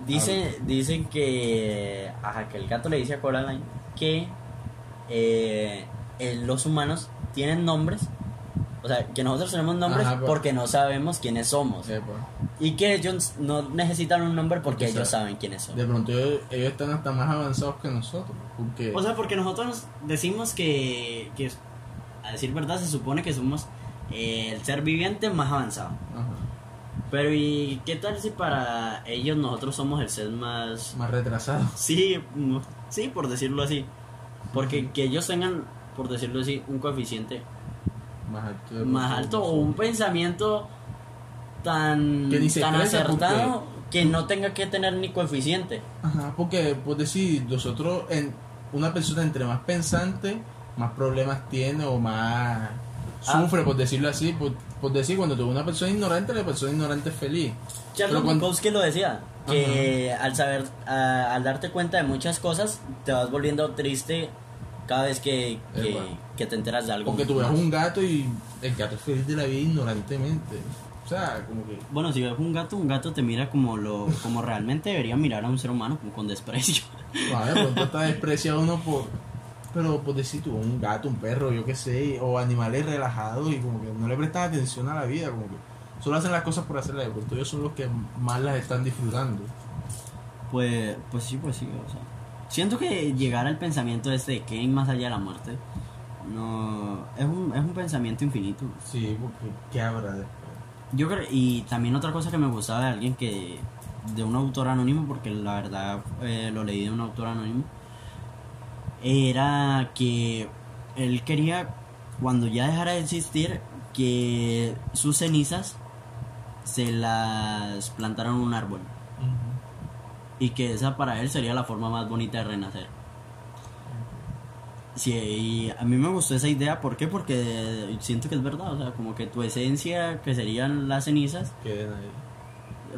Dice, 0.07 0.59
dicen 0.65 1.07
que, 1.07 2.11
ajá, 2.23 2.49
que 2.49 2.59
el 2.59 2.69
gato 2.69 2.89
le 2.89 2.97
dice 2.97 3.15
a 3.15 3.21
Coraline 3.21 3.61
que 3.97 4.29
eh, 5.09 5.85
los 6.45 6.65
humanos 6.65 7.11
tienen 7.35 7.65
nombres, 7.65 8.09
o 8.87 8.89
sea, 8.89 9.07
que 9.09 9.23
nosotros 9.25 9.51
tenemos 9.51 9.75
nombres 9.77 10.07
Ajá, 10.07 10.15
pero- 10.15 10.27
porque 10.27 10.53
no 10.53 10.67
sabemos 10.67 11.19
quiénes 11.19 11.49
somos. 11.49 11.89
Epa. 11.89 12.07
Y 12.61 12.73
que 12.77 12.95
ellos 12.95 13.35
no 13.39 13.63
necesitan 13.69 14.23
un 14.23 14.35
nombre 14.37 14.61
porque 14.61 14.85
ellos 14.87 15.09
sabe- 15.09 15.23
saben 15.25 15.37
quiénes 15.37 15.63
son. 15.65 15.77
De 15.77 15.85
pronto 15.85 16.13
ellos, 16.13 16.41
ellos 16.51 16.71
están 16.71 16.91
hasta 16.93 17.11
más 17.13 17.29
avanzados 17.29 17.77
que 17.83 17.89
nosotros. 17.89 18.37
Porque... 18.57 18.93
O 18.95 19.03
sea, 19.03 19.15
porque 19.17 19.35
nosotros 19.37 19.85
decimos 20.07 20.55
que, 20.55 21.31
que 21.37 21.51
a 22.23 22.33
decir 22.33 22.55
verdad, 22.55 22.79
se 22.79 22.87
supone 22.87 23.23
que 23.23 23.33
somos 23.35 23.67
eh, 24.11 24.53
el 24.55 24.63
ser 24.65 24.83
viviente 24.83 25.29
más 25.31 25.51
avanzado. 25.53 25.91
Ajá. 26.15 26.29
Pero 27.11 27.33
¿y 27.33 27.81
qué 27.85 27.97
tal 27.97 28.19
si 28.19 28.31
para 28.31 29.03
ellos 29.07 29.37
nosotros 29.37 29.77
somos 29.77 30.01
el 30.01 30.09
ser 30.09 30.31
más 30.31 30.95
Más 30.97 31.11
retrasados. 31.11 31.67
Sí, 31.75 32.21
sí, 32.89 33.09
por 33.09 33.29
decirlo 33.29 33.63
así. 33.63 33.85
Porque 34.55 34.91
que 34.91 35.03
ellos 35.05 35.27
tengan, 35.27 35.65
por 35.97 36.09
decirlo 36.09 36.41
así, 36.41 36.63
un 36.69 36.79
coeficiente 36.79 37.43
Más 38.31 38.45
alto. 38.45 38.85
más 38.87 39.13
o 39.41 39.53
un 39.53 39.75
pensamiento 39.75 40.69
tan, 41.63 42.29
Que 42.31 42.39
tan 42.61 42.75
acertado 42.77 43.65
que 43.91 44.05
no 44.05 44.27
tenga 44.27 44.53
que 44.53 44.67
tener 44.67 44.95
ni 44.95 45.11
coeficiente. 45.11 45.81
Ajá, 46.03 46.35
porque, 46.37 46.77
pues 46.85 46.99
decir, 46.99 47.45
nosotros, 47.49 48.05
en 48.11 48.35
una 48.73 48.93
persona 48.93 49.23
entre 49.23 49.45
más 49.45 49.61
pensante, 49.61 50.41
más 50.77 50.93
problemas 50.93 51.49
tiene 51.49 51.85
o 51.85 51.99
más 51.99 52.69
Ah. 53.29 53.41
sufre, 53.43 53.63
por 53.63 53.77
decirlo 53.77 54.09
así. 54.09 54.33
Por, 54.33 54.53
por 54.81 54.93
decir, 54.93 55.17
cuando 55.17 55.35
tú 55.37 55.45
ves 55.47 55.53
una 55.57 55.65
persona 55.65 55.91
ignorante, 55.91 56.35
la 56.35 56.45
persona 56.45 56.73
ignorante 56.73 57.09
es 57.11 57.15
feliz. 57.17 57.53
Charles 57.95 58.23
cuando- 58.23 58.47
lo 58.71 58.81
decía, 58.81 59.21
que 59.47 60.13
al 60.13 60.35
saber, 60.37 60.65
a- 60.87 61.35
al 61.35 61.43
darte 61.45 61.71
cuenta 61.71 61.97
de 61.97 62.03
muchas 62.03 62.39
cosas, 62.41 62.81
te 63.05 63.13
vas 63.13 63.31
volviendo 63.31 63.71
triste 63.71 64.29
cada 64.87 65.05
vez 65.05 65.21
que, 65.21 65.59
que, 66.37 66.47
te 66.47 66.55
enteras 66.55 66.87
de 66.87 66.93
algo. 66.93 67.11
Porque 67.11 67.27
tú 67.27 67.37
ves 67.37 67.49
un 67.51 67.71
gato 67.71 68.03
y 68.03 68.27
el 68.63 68.75
gato 68.75 68.95
es 68.95 69.01
feliz 69.01 69.27
de 69.27 69.37
la 69.37 69.45
vida 69.45 69.61
ignorantemente. 69.61 70.57
O 71.05 71.09
sea, 71.09 71.45
como 71.47 71.65
que. 71.67 71.79
Bueno, 71.91 72.13
si 72.13 72.23
ves 72.23 72.35
un 72.39 72.53
gato, 72.53 72.77
un 72.77 72.89
gato 72.89 73.13
te 73.13 73.23
mira 73.23 73.49
como 73.51 73.77
lo 73.77 74.09
como 74.23 74.43
realmente 74.43 74.91
debería 74.91 75.17
mirar 75.17 75.45
a 75.45 75.49
un 75.49 75.59
ser 75.59 75.71
humano, 75.71 75.99
como 75.99 76.13
con 76.13 76.27
desprecio. 76.27 76.85
De 77.13 77.53
pronto 77.53 77.85
está 77.85 78.03
despreciado 78.03 78.61
uno 78.61 78.81
por. 78.81 79.05
Pero 79.73 80.01
por 80.01 80.15
decir 80.15 80.43
tú, 80.43 80.57
un 80.57 80.81
gato, 80.81 81.07
un 81.09 81.17
perro, 81.17 81.53
yo 81.53 81.65
qué 81.65 81.75
sé, 81.75 82.19
o 82.21 82.39
animales 82.39 82.87
relajados 82.87 83.53
y 83.53 83.59
como 83.59 83.83
que 83.83 83.93
no 83.93 84.09
le 84.09 84.17
prestan 84.17 84.49
atención 84.49 84.89
a 84.89 84.95
la 84.95 85.05
vida, 85.05 85.31
como 85.31 85.43
que 85.43 85.57
solo 86.03 86.17
hacen 86.17 86.33
las 86.33 86.43
cosas 86.43 86.65
por 86.65 86.79
hacerlas, 86.79 87.09
pronto 87.09 87.35
ellos 87.35 87.49
son 87.49 87.63
los 87.63 87.73
que 87.73 87.87
más 88.19 88.41
las 88.41 88.57
están 88.57 88.85
disfrutando. 88.85 89.43
Pues, 90.51 90.97
pues 91.11 91.25
sí, 91.25 91.37
pues 91.37 91.57
sí, 91.57 91.69
o 91.87 91.91
sea. 91.91 92.01
Siento 92.49 92.79
que 92.79 93.13
llegar 93.15 93.47
al 93.47 93.59
pensamiento 93.59 94.13
este 94.13 94.33
de 94.33 94.43
que 94.43 94.59
hay 94.59 94.69
más 94.69 94.89
allá 94.89 95.05
de 95.05 95.11
la 95.11 95.19
muerte, 95.19 95.57
no, 96.33 97.05
es 97.17 97.25
un, 97.25 97.53
es 97.55 97.61
un 97.61 97.73
pensamiento 97.73 98.25
infinito. 98.25 98.65
Sí, 98.85 99.17
porque 99.21 99.55
¿qué 99.73 99.81
habrá 99.81 100.13
después? 100.13 100.37
Yo 100.93 101.09
creo, 101.09 101.25
y 101.31 101.63
también 101.63 101.97
otra 101.97 102.13
cosa 102.13 102.31
que 102.31 102.39
me 102.39 102.47
gustaba 102.47 102.81
de 102.81 102.87
alguien 102.87 103.15
que, 103.15 103.59
de 104.15 104.25
un 104.25 104.35
autor 104.37 104.69
anónimo, 104.69 105.07
porque 105.07 105.31
la 105.31 105.55
verdad 105.55 106.01
eh, 106.23 106.51
lo 106.53 106.65
leí 106.65 106.85
de 106.85 106.91
un 106.91 107.01
autor 107.01 107.29
anónimo, 107.29 107.65
era 109.03 109.91
que 109.95 110.49
él 110.97 111.23
quería, 111.23 111.75
cuando 112.21 112.47
ya 112.47 112.69
dejara 112.69 112.93
de 112.93 113.01
existir, 113.01 113.61
que 113.93 114.77
sus 114.93 115.19
cenizas 115.19 115.77
se 116.65 116.93
las 116.93 117.91
plantaran 117.91 118.35
un 118.35 118.55
árbol. 118.55 118.81
Y 120.39 120.51
que 120.51 120.73
esa 120.75 120.97
para 120.97 121.21
él 121.21 121.31
sería 121.31 121.55
la 121.55 121.65
forma 121.65 121.89
más 121.91 122.09
bonita 122.09 122.39
de 122.39 122.45
renacer. 122.45 122.87
Sí, 124.95 125.13
y 125.13 125.71
a 125.79 125.85
mí 125.85 125.97
me 125.97 126.09
gustó 126.09 126.35
esa 126.35 126.49
idea, 126.49 126.81
¿por 126.81 126.97
qué? 126.97 127.07
Porque 127.07 127.97
siento 128.01 128.29
que 128.31 128.35
es 128.35 128.43
verdad, 128.43 128.73
o 128.73 128.79
sea, 128.79 128.93
como 128.93 129.15
que 129.15 129.27
tu 129.27 129.43
esencia, 129.43 130.23
que 130.23 130.35
serían 130.35 130.89
las 130.89 131.05
cenizas, 131.05 131.53
Queden 131.63 131.93
ahí. 131.93 132.11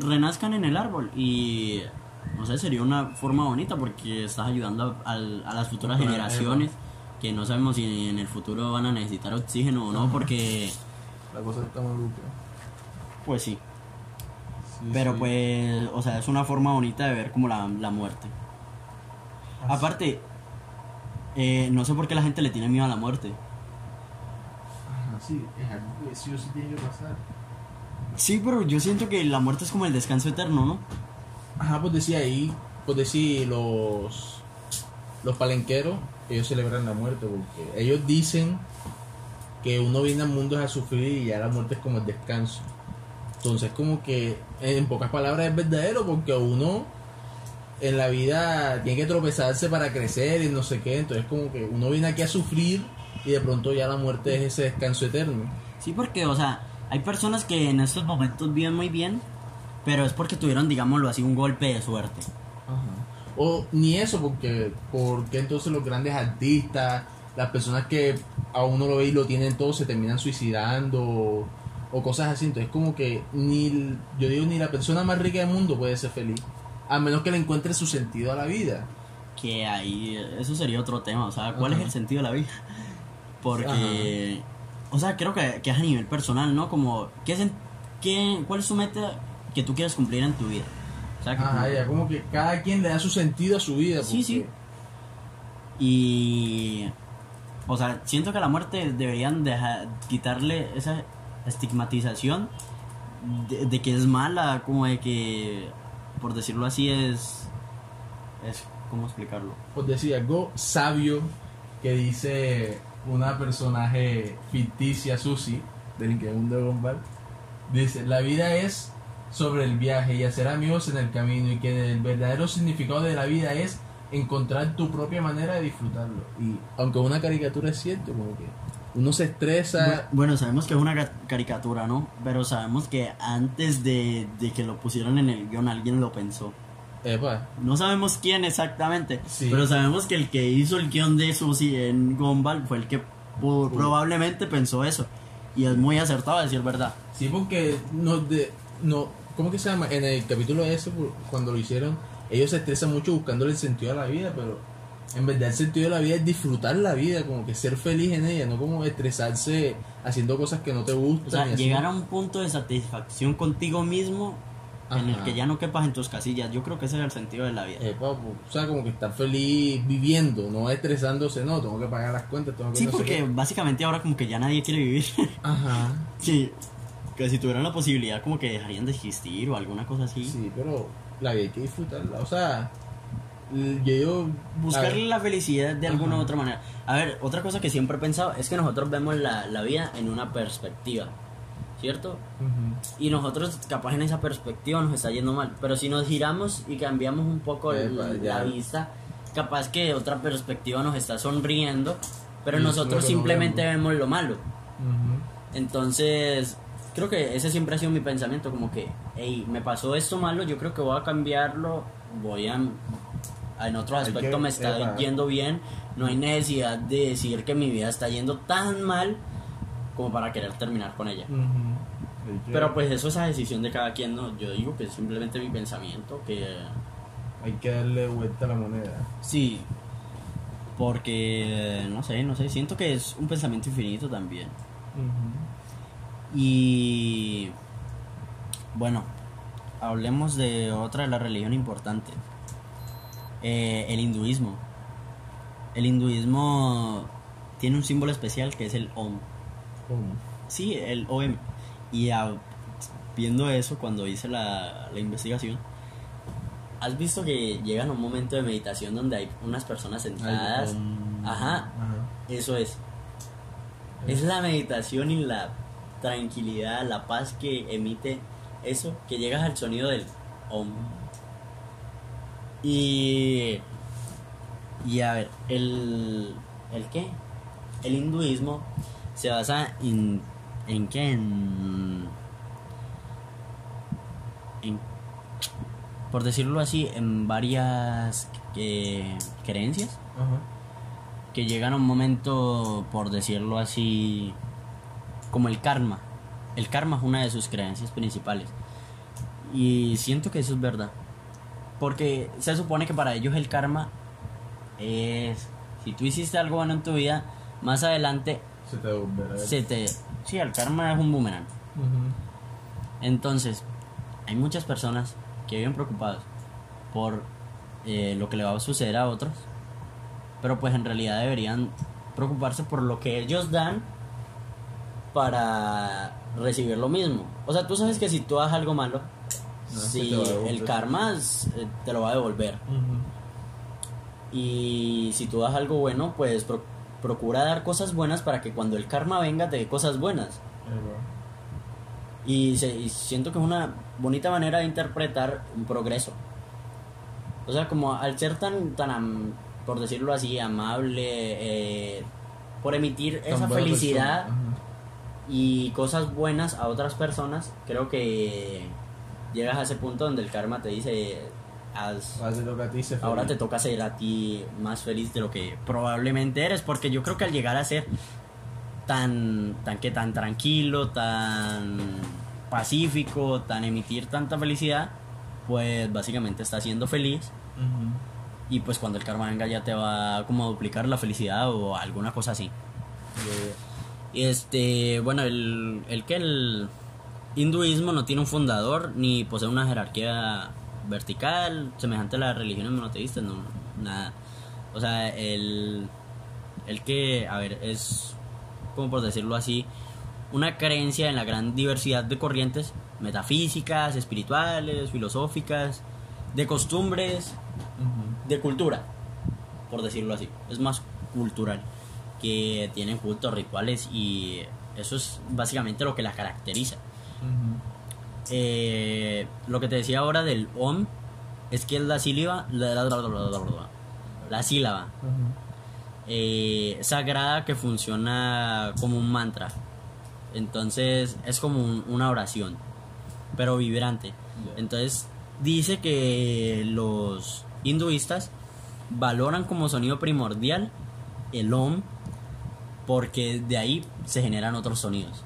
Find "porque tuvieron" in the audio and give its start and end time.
60.13-60.69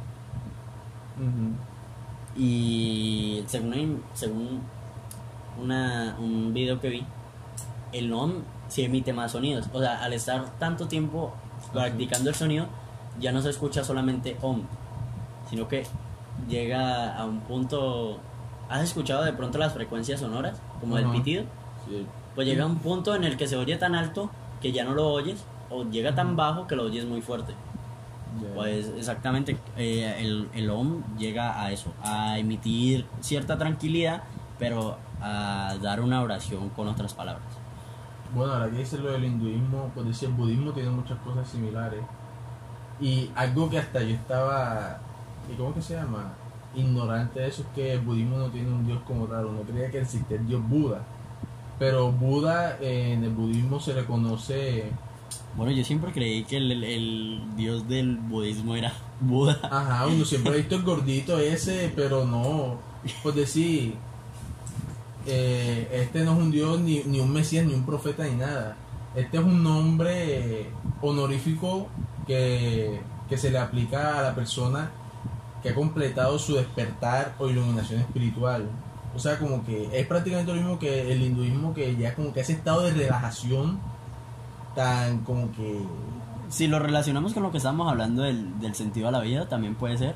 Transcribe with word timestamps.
Y 2.37 3.45
según, 3.47 4.03
según 4.15 4.61
una, 5.61 6.17
un 6.19 6.55
video 6.55 6.81
que 6.81 6.89
vi, 6.89 7.07
el 7.93 8.13
OM 8.13 8.43
sí 8.69 8.85
emite 8.85 9.13
más 9.13 9.33
sonidos. 9.33 9.69
O 9.73 9.81
sea, 9.81 10.03
al 10.03 10.13
estar 10.13 10.59
tanto 10.59 10.89
tiempo 10.89 11.35
practicando 11.73 12.31
el 12.31 12.35
sonido, 12.35 12.67
ya 13.21 13.33
no 13.33 13.43
se 13.43 13.51
escucha 13.51 13.85
solamente 13.85 14.37
OM, 14.41 14.63
sino 15.49 15.69
que 15.69 15.87
llega 16.49 17.17
a 17.17 17.25
un 17.27 17.41
punto... 17.41 18.19
¿Has 18.69 18.83
escuchado 18.83 19.25
de 19.25 19.35
pronto 19.35 19.59
las 19.59 19.75
frecuencias 19.75 20.21
sonoras? 20.21 20.59
Como 20.81 20.97
el 20.97 21.05
Ajá. 21.05 21.13
pitido. 21.13 21.45
Sí. 21.87 22.07
Pues 22.35 22.47
llega 22.47 22.65
a 22.65 22.67
un 22.67 22.79
punto 22.79 23.15
en 23.15 23.25
el 23.25 23.37
que 23.37 23.47
se 23.47 23.57
oye 23.57 23.77
tan 23.77 23.95
alto 23.95 24.31
que 24.63 24.73
ya 24.73 24.85
no 24.85 24.95
lo 24.95 25.09
oyes, 25.09 25.45
o 25.69 25.85
llega 25.85 26.15
tan 26.15 26.37
bajo 26.37 26.67
que 26.67 26.77
lo 26.77 26.85
oyes 26.85 27.05
muy 27.05 27.21
fuerte. 27.21 27.53
Pues 28.55 28.93
exactamente, 28.97 29.57
eh, 29.77 30.17
el, 30.19 30.49
el 30.55 30.71
OM 30.71 31.03
llega 31.19 31.63
a 31.63 31.71
eso, 31.71 31.93
a 32.03 32.39
emitir 32.39 33.07
cierta 33.21 33.59
tranquilidad, 33.59 34.23
pero 34.59 34.97
a 35.21 35.77
dar 35.81 36.01
una 36.01 36.23
oración 36.23 36.71
con 36.71 36.89
otras 36.89 37.15
palabras. 37.15 37.63
Bueno, 38.35 38.55
ahora 38.55 38.71
que 38.71 38.79
dices 38.79 38.99
lo 39.01 39.13
del 39.13 39.25
hinduismo, 39.25 39.91
pues 39.95 40.07
decía, 40.07 40.29
el 40.29 40.35
budismo 40.35 40.73
tiene 40.73 40.91
muchas 40.91 41.19
cosas 41.19 41.47
similares. 41.49 42.01
Y 43.01 43.31
algo 43.35 43.69
que 43.69 43.79
hasta 43.79 44.01
yo 44.01 44.15
estaba, 44.15 44.99
¿y 45.53 45.57
cómo 45.57 45.75
que 45.75 45.83
se 45.83 45.95
llama? 45.95 46.33
Ignorante 46.75 47.41
de 47.41 47.49
eso 47.49 47.63
es 47.63 47.69
que 47.75 47.93
el 47.93 48.01
budismo 48.01 48.39
no 48.39 48.49
tiene 48.49 48.71
un 48.71 48.87
dios 48.87 49.03
como 49.07 49.27
tal, 49.27 49.47
uno 49.47 49.61
creía 49.63 49.91
que 49.91 50.01
existía 50.01 50.39
el 50.39 50.47
dios 50.47 50.67
Buda. 50.67 51.03
Pero 51.79 52.11
Buda 52.11 52.79
eh, 52.81 53.13
en 53.13 53.25
el 53.25 53.31
budismo 53.31 53.81
se 53.81 53.93
le 53.93 54.05
conoce, 54.05 54.91
Bueno, 55.57 55.71
yo 55.73 55.85
siempre 55.85 56.13
creí 56.13 56.45
que 56.45 56.57
el, 56.57 56.83
el- 56.83 57.41
dios 57.57 57.87
del 57.89 58.17
budismo 58.17 58.75
era 58.75 58.93
Buda. 59.21 59.59
ajá, 59.63 60.07
uno 60.07 60.25
siempre 60.25 60.53
ha 60.53 60.57
visto 60.57 60.75
el 60.77 60.83
gordito 60.83 61.39
ese, 61.39 61.93
pero 61.95 62.25
no, 62.25 62.79
pues 63.23 63.35
decir, 63.35 63.95
eh, 65.27 65.89
este 65.93 66.25
no 66.25 66.33
es 66.33 66.39
un 66.39 66.51
dios 66.51 66.81
ni, 66.81 67.03
ni 67.05 67.21
un 67.21 67.33
mesías 67.33 67.65
ni 67.67 67.75
un 67.75 67.85
profeta 67.85 68.25
ni 68.25 68.37
nada. 68.37 68.77
Este 69.15 69.37
es 69.37 69.45
un 69.45 69.63
nombre 69.63 70.71
honorífico 71.03 71.89
que, 72.27 73.01
que 73.29 73.37
se 73.37 73.51
le 73.51 73.59
aplica 73.59 74.19
a 74.19 74.23
la 74.23 74.35
persona 74.35 74.91
que 75.63 75.69
ha 75.69 75.75
completado 75.75 76.39
su 76.39 76.55
despertar 76.55 77.35
o 77.39 77.49
iluminación 77.49 78.01
espiritual. 78.01 78.69
O 79.15 79.19
sea, 79.19 79.39
como 79.39 79.65
que 79.65 79.91
es 79.93 80.07
prácticamente 80.07 80.51
lo 80.53 80.59
mismo 80.61 80.79
que 80.79 81.13
el 81.13 81.23
hinduismo, 81.23 81.75
que 81.75 81.95
ya 81.97 82.15
como 82.15 82.33
que 82.33 82.41
ese 82.41 82.55
estado 82.55 82.81
de 82.81 82.93
relajación 82.93 83.79
tan 84.75 85.19
como 85.25 85.51
que... 85.53 85.81
Si 86.49 86.67
lo 86.69 86.79
relacionamos 86.79 87.33
con 87.33 87.43
lo 87.43 87.51
que 87.51 87.57
estábamos 87.57 87.91
hablando 87.91 88.23
del, 88.23 88.59
del 88.61 88.75
sentido 88.75 89.09
a 89.09 89.11
la 89.11 89.21
vida, 89.21 89.49
también 89.49 89.75
puede 89.75 89.97
ser, 89.97 90.15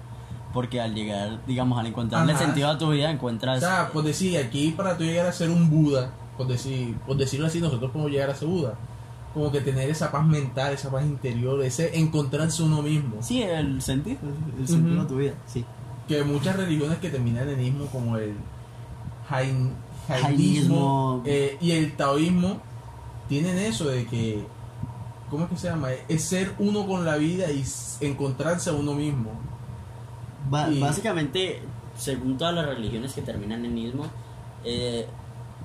porque 0.53 0.81
al 0.81 0.95
llegar, 0.95 1.41
digamos, 1.47 1.79
al 1.79 1.87
encontrarle 1.87 2.33
Ajá. 2.33 2.45
sentido 2.45 2.69
a 2.69 2.77
tu 2.79 2.91
vida, 2.91 3.09
O 3.09 3.13
encuentras... 3.13 3.61
sea, 3.61 3.89
por 3.93 4.05
decir, 4.05 4.37
aquí 4.39 4.73
para 4.77 4.97
tú 4.99 5.05
llegar 5.05 5.27
a 5.27 5.33
ser 5.33 5.49
un 5.51 5.71
Buda, 5.71 6.11
por, 6.37 6.47
decir, 6.47 6.95
por 7.07 7.17
decirlo 7.17 7.47
así, 7.47 7.61
nosotros 7.61 7.91
podemos 7.91 8.11
llegar 8.13 8.29
a 8.31 8.35
ser 8.35 8.49
Buda. 8.49 8.75
Como 9.33 9.51
que 9.53 9.61
tener 9.61 9.89
esa 9.91 10.11
paz 10.11 10.27
mental, 10.27 10.73
esa 10.73 10.91
paz 10.91 11.05
interior, 11.05 11.63
ese 11.63 11.99
encontrarse 11.99 12.63
uno 12.63 12.81
mismo. 12.83 13.17
Sí, 13.21 13.43
el 13.43 13.81
sentido, 13.83 14.19
el 14.59 14.67
sentido 14.69 15.03
de 15.03 15.09
tu 15.09 15.17
vida, 15.17 15.35
sí. 15.47 15.65
que 16.09 16.23
muchas 16.25 16.57
religiones 16.57 16.99
que 16.99 17.11
terminan 17.11 17.49
en 17.49 17.61
ismo 17.61 17.87
como 17.87 18.17
el 18.17 18.35
Jain, 19.29 19.73
jainismo 20.09 20.27
Jainismo. 20.27 21.23
eh, 21.27 21.59
y 21.61 21.73
el 21.73 21.97
taoísmo 21.97 22.61
tienen 23.29 23.59
eso 23.59 23.89
de 23.89 24.07
que, 24.07 24.45
¿cómo 25.31 25.45
es 25.45 25.51
que 25.51 25.57
se 25.57 25.69
llama? 25.69 25.89
Es 26.09 26.25
ser 26.25 26.53
uno 26.59 26.87
con 26.87 27.05
la 27.05 27.17
vida 27.17 27.51
y 27.51 27.65
encontrarse 28.01 28.71
a 28.71 28.73
uno 28.73 28.95
mismo. 28.95 29.33
Ba- 30.51 30.69
Y- 30.71 30.81
Básicamente, 30.81 31.61
según 31.97 32.37
todas 32.39 32.55
las 32.55 32.67
religiones 32.67 33.13
que 33.13 33.23
terminan 33.23 33.65
en 33.65 33.77
ismo, 33.79 34.07
eh, 34.65 35.07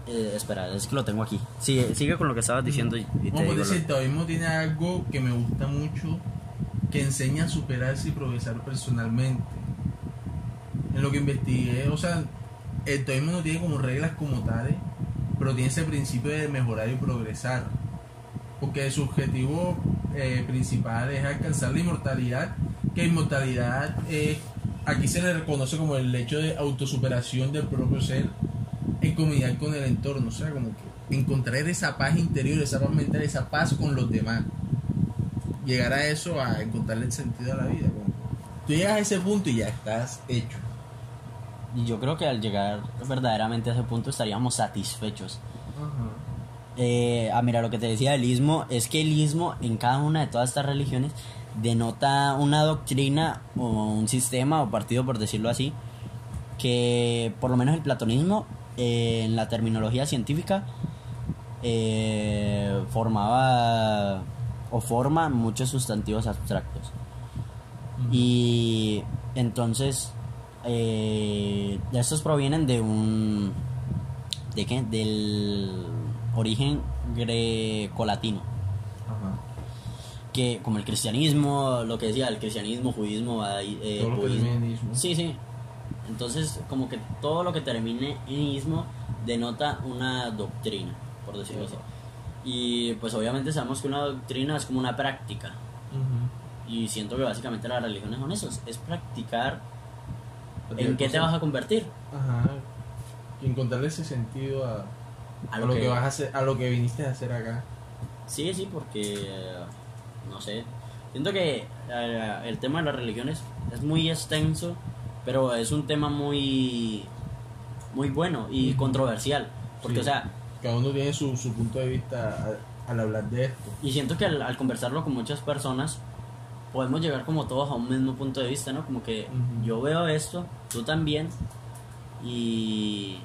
eh, 0.07 0.33
espera, 0.35 0.67
es 0.73 0.87
que 0.87 0.95
lo 0.95 1.05
tengo 1.05 1.21
aquí. 1.23 1.39
Sigue, 1.59 1.93
sigue 1.95 2.17
con 2.17 2.27
lo 2.27 2.33
que 2.33 2.39
estabas 2.39 2.65
diciendo 2.65 2.97
y, 2.97 3.03
te 3.03 3.19
digo 3.43 3.55
decir, 3.55 3.77
el 3.77 3.85
taoísmo 3.87 4.23
tiene 4.25 4.47
algo 4.47 5.05
que 5.11 5.19
me 5.19 5.31
gusta 5.31 5.67
mucho, 5.67 6.17
que 6.91 7.01
enseña 7.03 7.45
a 7.45 7.47
superarse 7.49 8.09
y 8.09 8.11
progresar 8.11 8.63
personalmente. 8.65 9.43
En 10.95 11.01
lo 11.01 11.11
que 11.11 11.17
investigué, 11.17 11.87
o 11.89 11.97
sea, 11.97 12.23
el 12.85 13.05
taoísmo 13.05 13.31
no 13.31 13.39
tiene 13.41 13.59
como 13.61 13.77
reglas 13.77 14.11
como 14.17 14.39
tales, 14.43 14.75
pero 15.41 15.55
tiene 15.55 15.71
ese 15.71 15.83
principio 15.85 16.29
de 16.29 16.47
mejorar 16.47 16.87
y 16.87 16.93
progresar. 16.93 17.63
Porque 18.59 18.91
su 18.91 19.01
objetivo 19.01 19.75
eh, 20.15 20.45
principal 20.47 21.09
es 21.09 21.25
alcanzar 21.25 21.71
la 21.71 21.79
inmortalidad, 21.79 22.55
que 22.93 23.05
inmortalidad 23.05 23.97
aquí 24.85 25.07
se 25.07 25.19
le 25.19 25.33
reconoce 25.33 25.77
como 25.77 25.95
el 25.95 26.13
hecho 26.13 26.37
de 26.37 26.55
autosuperación 26.57 27.51
del 27.51 27.65
propio 27.65 27.99
ser 28.01 28.29
en 29.01 29.15
comunidad 29.15 29.57
con 29.57 29.73
el 29.73 29.83
entorno, 29.85 30.27
o 30.27 30.31
sea, 30.31 30.51
como 30.51 30.75
que 31.09 31.15
encontrar 31.15 31.67
esa 31.67 31.97
paz 31.97 32.15
interior, 32.17 32.61
esa 32.61 32.79
paz 32.79 32.91
mental, 32.91 33.23
esa 33.23 33.49
paz 33.49 33.73
con 33.73 33.95
los 33.95 34.11
demás. 34.11 34.43
Llegar 35.65 35.91
a 35.91 36.05
eso, 36.05 36.39
a 36.39 36.61
encontrarle 36.61 37.05
el 37.05 37.11
sentido 37.11 37.53
a 37.53 37.55
la 37.55 37.65
vida. 37.65 37.87
tú 38.67 38.73
llegas 38.73 38.93
a 38.93 38.99
ese 38.99 39.19
punto 39.19 39.49
y 39.49 39.55
ya 39.55 39.69
estás 39.69 40.19
hecho. 40.27 40.59
Y 41.75 41.85
yo 41.85 41.99
creo 41.99 42.17
que 42.17 42.27
al 42.27 42.41
llegar 42.41 42.81
verdaderamente 43.07 43.69
a 43.69 43.73
ese 43.73 43.83
punto 43.83 44.09
estaríamos 44.09 44.55
satisfechos. 44.55 45.39
Eh, 46.77 47.29
ah, 47.33 47.41
mira, 47.41 47.61
lo 47.61 47.69
que 47.69 47.77
te 47.77 47.87
decía 47.87 48.11
del 48.11 48.23
ismo 48.23 48.65
es 48.69 48.87
que 48.87 49.01
el 49.01 49.09
ismo 49.09 49.55
en 49.61 49.77
cada 49.77 49.99
una 49.99 50.21
de 50.21 50.27
todas 50.27 50.49
estas 50.49 50.65
religiones 50.65 51.11
denota 51.61 52.33
una 52.35 52.63
doctrina 52.63 53.41
o 53.57 53.65
un 53.65 54.07
sistema 54.07 54.61
o 54.61 54.69
partido, 54.69 55.05
por 55.05 55.17
decirlo 55.17 55.49
así, 55.49 55.73
que 56.57 57.33
por 57.39 57.51
lo 57.51 57.57
menos 57.57 57.75
el 57.75 57.81
platonismo, 57.81 58.45
eh, 58.77 59.23
en 59.25 59.35
la 59.35 59.49
terminología 59.49 60.05
científica, 60.05 60.63
eh, 61.63 62.83
formaba 62.89 64.23
o 64.71 64.79
forma 64.79 65.29
muchos 65.29 65.69
sustantivos 65.69 66.27
abstractos. 66.27 66.91
Y 68.11 69.03
entonces, 69.35 70.13
eh, 70.63 71.79
estos 71.93 72.21
provienen 72.21 72.67
de 72.67 72.81
un. 72.81 73.53
¿De 74.55 74.65
qué? 74.65 74.83
Del 74.83 75.85
origen 76.35 76.81
grecolatino. 77.15 78.39
Ajá. 79.07 79.37
Que, 80.33 80.59
como 80.63 80.77
el 80.77 80.85
cristianismo, 80.85 81.83
lo 81.85 81.97
que 81.97 82.07
decía, 82.07 82.27
el 82.27 82.37
cristianismo, 82.37 82.91
judismo, 82.91 83.43
ahí, 83.43 83.79
eh, 83.81 83.99
Todo 84.01 84.11
lo 84.11 84.21
que 84.21 84.27
budismo. 84.27 84.95
Sí, 84.95 85.15
sí. 85.15 85.35
Entonces, 86.09 86.59
como 86.69 86.89
que 86.89 86.99
todo 87.21 87.43
lo 87.43 87.53
que 87.53 87.61
termine 87.61 88.17
en 88.27 88.39
ismo 88.39 88.85
denota 89.25 89.79
una 89.85 90.29
doctrina, 90.31 90.93
por 91.25 91.37
decirlo 91.37 91.65
así. 91.65 91.75
Y 92.43 92.93
pues 92.95 93.13
obviamente 93.13 93.51
sabemos 93.51 93.81
que 93.81 93.87
una 93.87 93.99
doctrina 93.99 94.57
es 94.57 94.65
como 94.65 94.79
una 94.79 94.95
práctica. 94.95 95.53
Y 96.67 96.87
siento 96.87 97.17
que 97.17 97.23
básicamente 97.23 97.67
las 97.67 97.81
religiones 97.81 98.19
son 98.19 98.31
eso, 98.31 98.49
es 98.65 98.77
practicar 98.77 99.61
en 100.77 100.97
qué 100.97 101.09
te 101.09 101.19
vas 101.19 101.33
a 101.33 101.39
convertir. 101.39 101.85
Ajá. 102.13 102.49
Y 103.41 103.47
encontrarle 103.47 103.87
ese 103.87 104.03
sentido 104.03 104.65
a, 104.65 104.85
A 105.51 105.55
a 105.55 105.59
lo 105.59 105.73
que, 105.73 105.81
que- 105.81 105.87
vas 105.87 106.03
a 106.03 106.07
hacer, 106.07 106.31
a 106.35 106.41
lo 106.41 106.57
que 106.57 106.69
viniste 106.69 107.05
a 107.05 107.11
hacer 107.11 107.31
acá. 107.31 107.63
Sí, 108.27 108.53
sí, 108.53 108.69
porque 108.71 109.29
no 110.29 110.39
sé. 110.39 110.63
Siento 111.11 111.33
que 111.33 111.65
eh, 111.89 112.39
el 112.45 112.57
tema 112.59 112.79
de 112.79 112.85
las 112.85 112.95
religiones 112.95 113.41
es 113.73 113.81
muy 113.81 114.09
extenso, 114.09 114.75
pero 115.25 115.53
es 115.55 115.71
un 115.71 115.85
tema 115.87 116.09
muy 116.09 117.03
muy 117.93 118.09
bueno 118.09 118.47
y 118.49 118.73
controversial, 118.75 119.47
porque 119.81 119.95
Sí. 119.95 120.01
o 120.01 120.03
sea, 120.05 120.31
Cada 120.61 120.77
uno 120.77 120.91
tiene 120.91 121.11
su, 121.11 121.35
su 121.35 121.51
punto 121.53 121.79
de 121.79 121.87
vista 121.89 122.55
al 122.87 122.99
hablar 122.99 123.29
de 123.29 123.45
esto. 123.45 123.69
y 123.83 123.91
siento 123.91 124.17
que 124.17 124.25
al, 124.25 124.41
al 124.41 124.55
conversarlo 124.55 125.03
con 125.03 125.13
muchas 125.13 125.39
personas 125.41 125.99
podemos 126.73 127.01
llegar 127.01 127.25
como 127.25 127.45
todos 127.47 127.69
a 127.69 127.75
un 127.75 127.89
mismo 127.89 128.13
punto 128.13 128.41
de 128.41 128.47
vista, 128.47 128.71
¿no? 128.71 128.85
Como 128.85 129.03
que 129.03 129.27
yo 129.63 129.81
veo 129.81 130.07
esto, 130.07 130.45
tú 130.69 130.83
también 130.83 131.29
y 132.23 133.17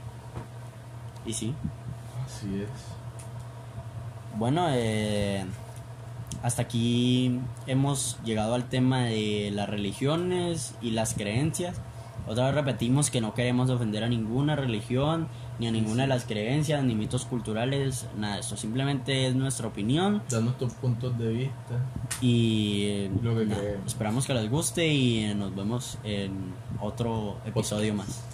y 1.24 1.32
sí. 1.32 1.54
Así 2.24 2.62
es. 2.62 2.68
Bueno, 4.36 4.66
eh, 4.70 5.44
hasta 6.42 6.62
aquí 6.62 7.40
hemos 7.66 8.18
llegado 8.24 8.54
al 8.54 8.68
tema 8.68 9.04
de 9.04 9.50
las 9.52 9.68
religiones 9.68 10.74
y 10.80 10.90
las 10.90 11.14
creencias. 11.14 11.80
Otra 12.26 12.46
vez 12.46 12.54
repetimos 12.54 13.10
que 13.10 13.20
no 13.20 13.34
queremos 13.34 13.70
ofender 13.70 14.02
a 14.04 14.08
ninguna 14.08 14.56
religión, 14.56 15.28
ni 15.58 15.68
a 15.68 15.70
ninguna 15.70 16.02
de 16.02 16.08
las 16.08 16.24
creencias, 16.24 16.82
ni 16.82 16.94
mitos 16.94 17.24
culturales, 17.24 18.06
nada 18.18 18.34
de 18.34 18.40
esto. 18.40 18.56
Simplemente 18.56 19.28
es 19.28 19.34
nuestra 19.34 19.68
opinión 19.68 20.22
Dar 20.28 20.42
nuestros 20.42 20.74
puntos 20.74 21.16
de 21.18 21.28
vista. 21.28 21.86
y 22.20 23.08
Lo 23.22 23.36
que 23.38 23.46
nada, 23.46 23.62
esperamos 23.86 24.26
que 24.26 24.34
les 24.34 24.50
guste 24.50 24.86
y 24.86 25.32
nos 25.34 25.54
vemos 25.54 25.98
en 26.04 26.52
otro 26.80 27.38
episodio 27.46 27.94
más. 27.94 28.24